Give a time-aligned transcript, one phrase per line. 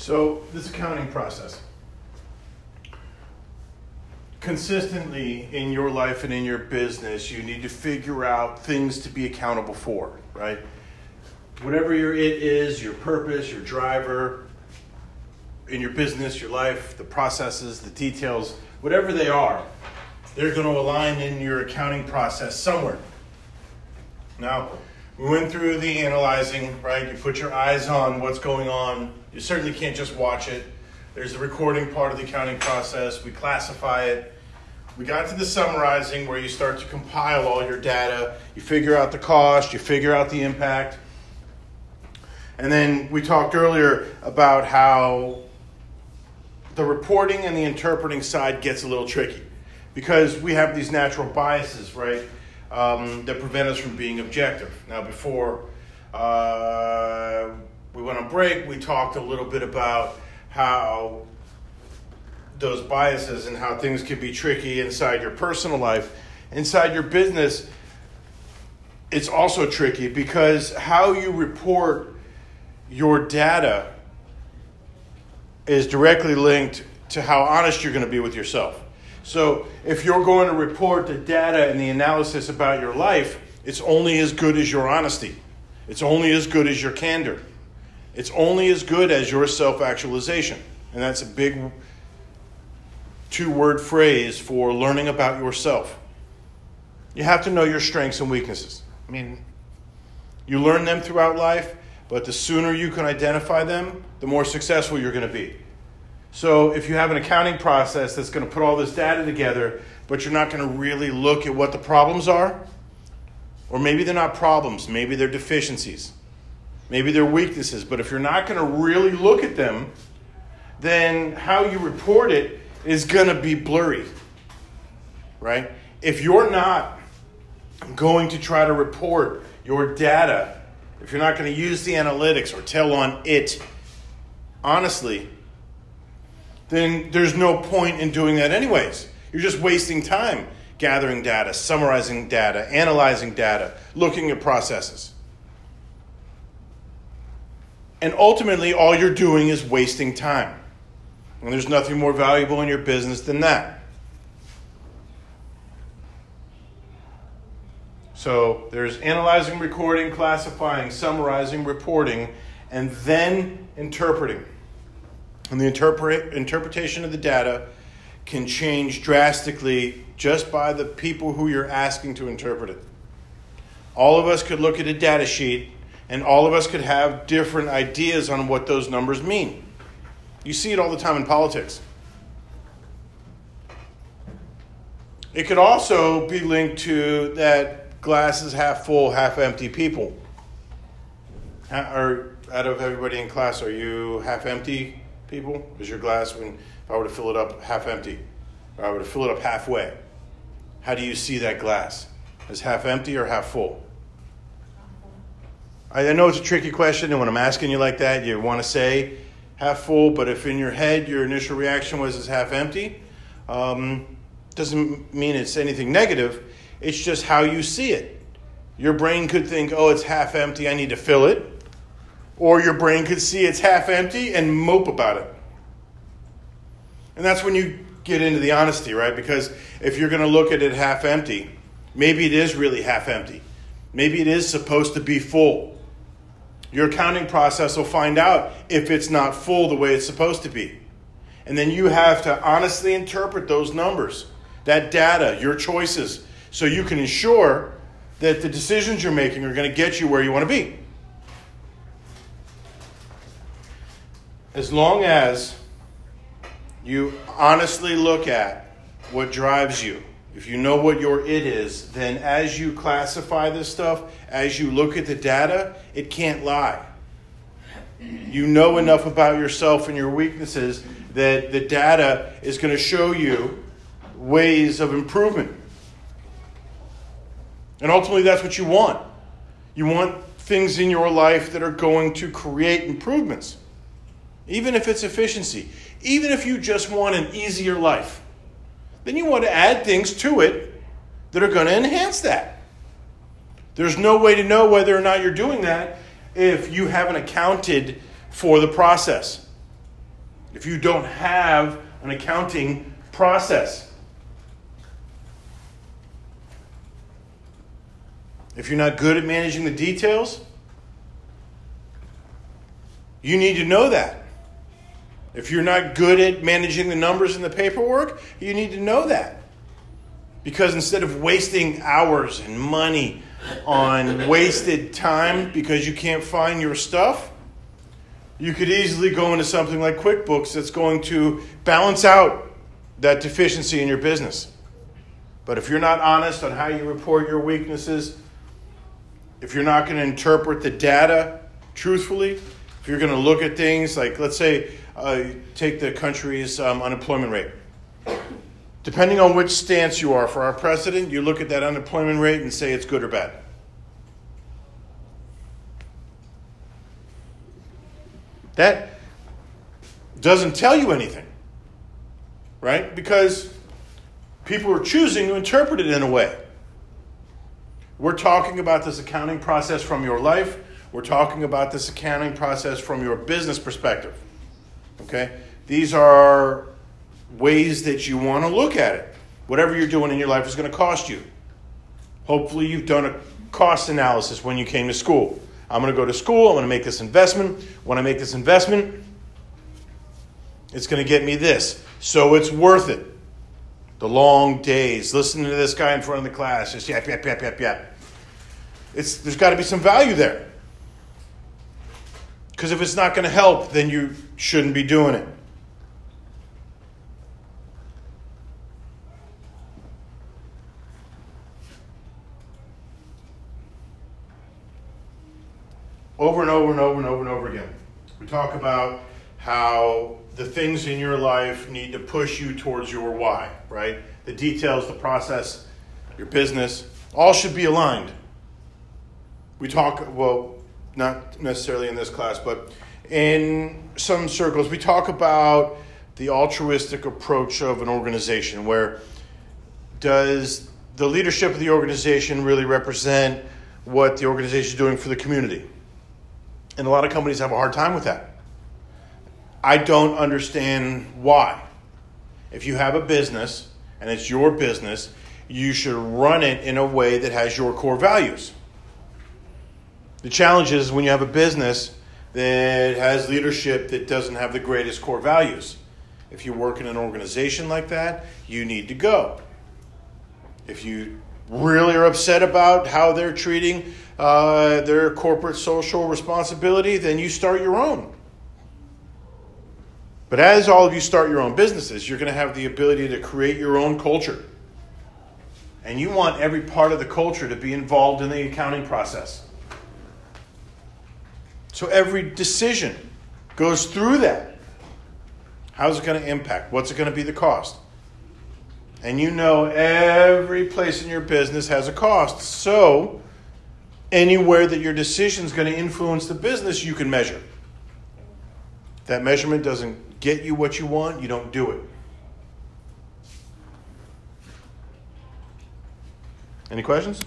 [0.00, 1.60] So, this accounting process.
[4.40, 9.10] Consistently in your life and in your business, you need to figure out things to
[9.10, 10.58] be accountable for, right?
[11.60, 14.46] Whatever your it is, your purpose, your driver,
[15.68, 19.62] in your business, your life, the processes, the details, whatever they are,
[20.34, 22.96] they're going to align in your accounting process somewhere.
[24.38, 24.70] Now,
[25.20, 27.06] we went through the analyzing, right?
[27.06, 29.12] You put your eyes on what's going on.
[29.34, 30.64] You certainly can't just watch it.
[31.14, 33.22] There's the recording part of the accounting process.
[33.22, 34.32] We classify it.
[34.96, 38.38] We got to the summarizing where you start to compile all your data.
[38.56, 40.96] You figure out the cost, you figure out the impact.
[42.56, 45.40] And then we talked earlier about how
[46.76, 49.42] the reporting and the interpreting side gets a little tricky
[49.92, 52.22] because we have these natural biases, right?
[52.70, 54.72] Um, that prevent us from being objective.
[54.88, 55.64] Now, before
[56.14, 57.50] uh,
[57.94, 60.18] we went on break, we talked a little bit about
[60.50, 61.26] how
[62.58, 66.14] those biases and how things can be tricky inside your personal life.
[66.52, 67.68] Inside your business,
[69.10, 72.14] it's also tricky because how you report
[72.90, 73.92] your data
[75.66, 78.80] is directly linked to how honest you're going to be with yourself.
[79.22, 83.80] So if you're going to report the data and the analysis about your life, it's
[83.80, 85.36] only as good as your honesty.
[85.88, 87.42] It's only as good as your candor.
[88.14, 90.58] It's only as good as your self actualization.
[90.92, 91.70] And that's a big
[93.30, 95.98] two word phrase for learning about yourself.
[97.14, 98.82] You have to know your strengths and weaknesses.
[99.08, 99.44] I mean,
[100.46, 101.76] you learn them throughout life,
[102.08, 105.56] but the sooner you can identify them, the more successful you're going to be.
[106.32, 109.82] So if you have an accounting process that's going to put all this data together,
[110.06, 112.60] but you're not going to really look at what the problems are,
[113.68, 116.12] or maybe they're not problems, maybe they're deficiencies,
[116.88, 119.92] maybe they're weaknesses, but if you're not going to really look at them,
[120.80, 124.04] then how you report it is going to be blurry.
[125.40, 125.70] Right?
[126.02, 126.98] If you're not
[127.96, 130.60] going to try to report your data,
[131.02, 133.62] if you're not going to use the analytics or tell on it
[134.62, 135.28] honestly,
[136.70, 139.08] then there's no point in doing that, anyways.
[139.32, 140.46] You're just wasting time
[140.78, 145.12] gathering data, summarizing data, analyzing data, looking at processes.
[148.00, 150.58] And ultimately, all you're doing is wasting time.
[151.42, 153.80] And there's nothing more valuable in your business than that.
[158.14, 162.28] So there's analyzing, recording, classifying, summarizing, reporting,
[162.70, 164.44] and then interpreting.
[165.50, 167.66] And the interpret, interpretation of the data
[168.24, 172.78] can change drastically just by the people who you're asking to interpret it.
[173.96, 175.70] All of us could look at a data sheet
[176.08, 179.64] and all of us could have different ideas on what those numbers mean.
[180.44, 181.80] You see it all the time in politics.
[185.34, 190.16] It could also be linked to that glass is half full, half empty people.
[191.70, 195.00] Or out of everybody in class, are you half empty
[195.30, 195.64] people?
[195.78, 198.18] Is your glass, when, if I were to fill it up half empty,
[198.76, 199.96] or I were to fill it up halfway,
[200.80, 202.08] how do you see that glass?
[202.48, 203.82] As half empty or half full?
[205.92, 208.62] I know it's a tricky question, and when I'm asking you like that, you want
[208.62, 209.18] to say
[209.56, 213.02] half full, but if in your head your initial reaction was as half empty,
[213.48, 214.16] um,
[214.54, 216.54] doesn't mean it's anything negative.
[216.80, 218.20] It's just how you see it.
[218.78, 221.59] Your brain could think, oh, it's half empty, I need to fill it.
[222.40, 225.32] Or your brain could see it's half empty and mope about it.
[227.14, 229.14] And that's when you get into the honesty, right?
[229.14, 231.50] Because if you're going to look at it half empty,
[231.94, 233.42] maybe it is really half empty.
[233.92, 235.78] Maybe it is supposed to be full.
[236.72, 240.48] Your accounting process will find out if it's not full the way it's supposed to
[240.48, 240.78] be.
[241.44, 244.26] And then you have to honestly interpret those numbers,
[244.64, 247.74] that data, your choices, so you can ensure
[248.20, 250.79] that the decisions you're making are going to get you where you want to be.
[254.60, 255.58] As long as
[256.84, 258.72] you honestly look at
[259.10, 260.02] what drives you,
[260.36, 264.70] if you know what your it is, then as you classify this stuff, as you
[264.70, 266.84] look at the data, it can't lie.
[268.00, 270.84] You know enough about yourself and your weaknesses
[271.14, 273.64] that the data is going to show you
[274.16, 275.58] ways of improvement.
[277.80, 279.02] And ultimately, that's what you want.
[279.74, 283.56] You want things in your life that are going to create improvements
[284.48, 285.68] even if it's efficiency,
[286.02, 288.20] even if you just want an easier life,
[289.04, 290.82] then you want to add things to it
[291.32, 292.60] that are going to enhance that.
[293.74, 295.98] There's no way to know whether or not you're doing that
[296.34, 298.00] if you haven't accounted
[298.30, 299.46] for the process.
[300.52, 303.90] if you don't have an accounting process.
[308.56, 310.40] If you're not good at managing the details,
[313.22, 314.19] you need to know that.
[315.34, 319.06] If you're not good at managing the numbers and the paperwork, you need to know
[319.08, 319.42] that.
[320.42, 323.22] Because instead of wasting hours and money
[323.66, 327.30] on wasted time because you can't find your stuff,
[328.38, 332.50] you could easily go into something like QuickBooks that's going to balance out
[333.00, 334.50] that deficiency in your business.
[335.44, 338.16] But if you're not honest on how you report your weaknesses,
[339.40, 341.40] if you're not going to interpret the data
[341.74, 345.24] truthfully, if you're going to look at things like, let's say, uh,
[345.54, 347.50] take the country's um, unemployment rate.
[348.82, 352.40] Depending on which stance you are for our president, you look at that unemployment rate
[352.40, 353.32] and say it's good or bad.
[358.56, 359.00] That
[360.20, 361.26] doesn't tell you anything,
[362.60, 362.94] right?
[362.94, 363.52] Because
[364.44, 366.36] people are choosing to interpret it in a way.
[367.98, 370.58] We're talking about this accounting process from your life.
[370.90, 374.14] We're talking about this accounting process from your business perspective.
[375.02, 375.40] Okay?
[375.66, 376.66] These are
[377.38, 379.14] ways that you want to look at it.
[379.46, 381.22] Whatever you're doing in your life is going to cost you.
[382.24, 383.20] Hopefully, you've done a
[383.50, 385.40] cost analysis when you came to school.
[385.70, 387.62] I'm going to go to school, I'm going to make this investment.
[387.84, 389.04] When I make this investment,
[390.72, 391.84] it's going to get me this.
[392.00, 393.06] So it's worth it.
[394.00, 397.24] The long days, listening to this guy in front of the class, just yap, yap,
[397.24, 397.94] yap, yap, yap.
[398.94, 400.50] It's, there's got to be some value there.
[402.50, 405.28] Because if it's not going to help, then you shouldn't be doing it.
[416.18, 417.68] over and over and over and over and over again.
[418.20, 419.00] We talk about
[419.38, 424.00] how the things in your life need to push you towards your why, right?
[424.26, 425.66] The details, the process,
[426.18, 428.12] your business, all should be aligned.
[429.58, 430.56] We talk, well,
[430.94, 432.70] not necessarily in this class, but
[433.10, 435.76] in some circles, we talk about
[436.16, 439.00] the altruistic approach of an organization where
[439.98, 443.44] does the leadership of the organization really represent
[443.84, 445.68] what the organization is doing for the community?
[446.78, 448.30] And a lot of companies have a hard time with that.
[449.62, 451.62] I don't understand why.
[452.50, 453.68] If you have a business
[454.00, 455.12] and it's your business,
[455.48, 458.52] you should run it in a way that has your core values.
[460.22, 461.94] The challenge is when you have a business
[462.32, 465.76] that has leadership that doesn't have the greatest core values.
[466.30, 469.40] If you work in an organization like that, you need to go.
[470.66, 477.18] If you really are upset about how they're treating uh, their corporate social responsibility, then
[477.18, 478.14] you start your own.
[480.28, 483.08] But as all of you start your own businesses, you're going to have the ability
[483.08, 484.44] to create your own culture.
[485.84, 489.44] And you want every part of the culture to be involved in the accounting process.
[491.80, 492.94] So every decision
[493.56, 494.58] goes through that.
[495.72, 496.74] How's it going to impact?
[496.74, 497.74] What's it going to be the cost?
[499.02, 502.42] And you know every place in your business has a cost.
[502.42, 503.22] So
[504.12, 507.40] anywhere that your decision is going to influence the business, you can measure.
[509.06, 511.80] That measurement doesn't get you what you want, you don't do it.
[516.70, 517.24] Any questions?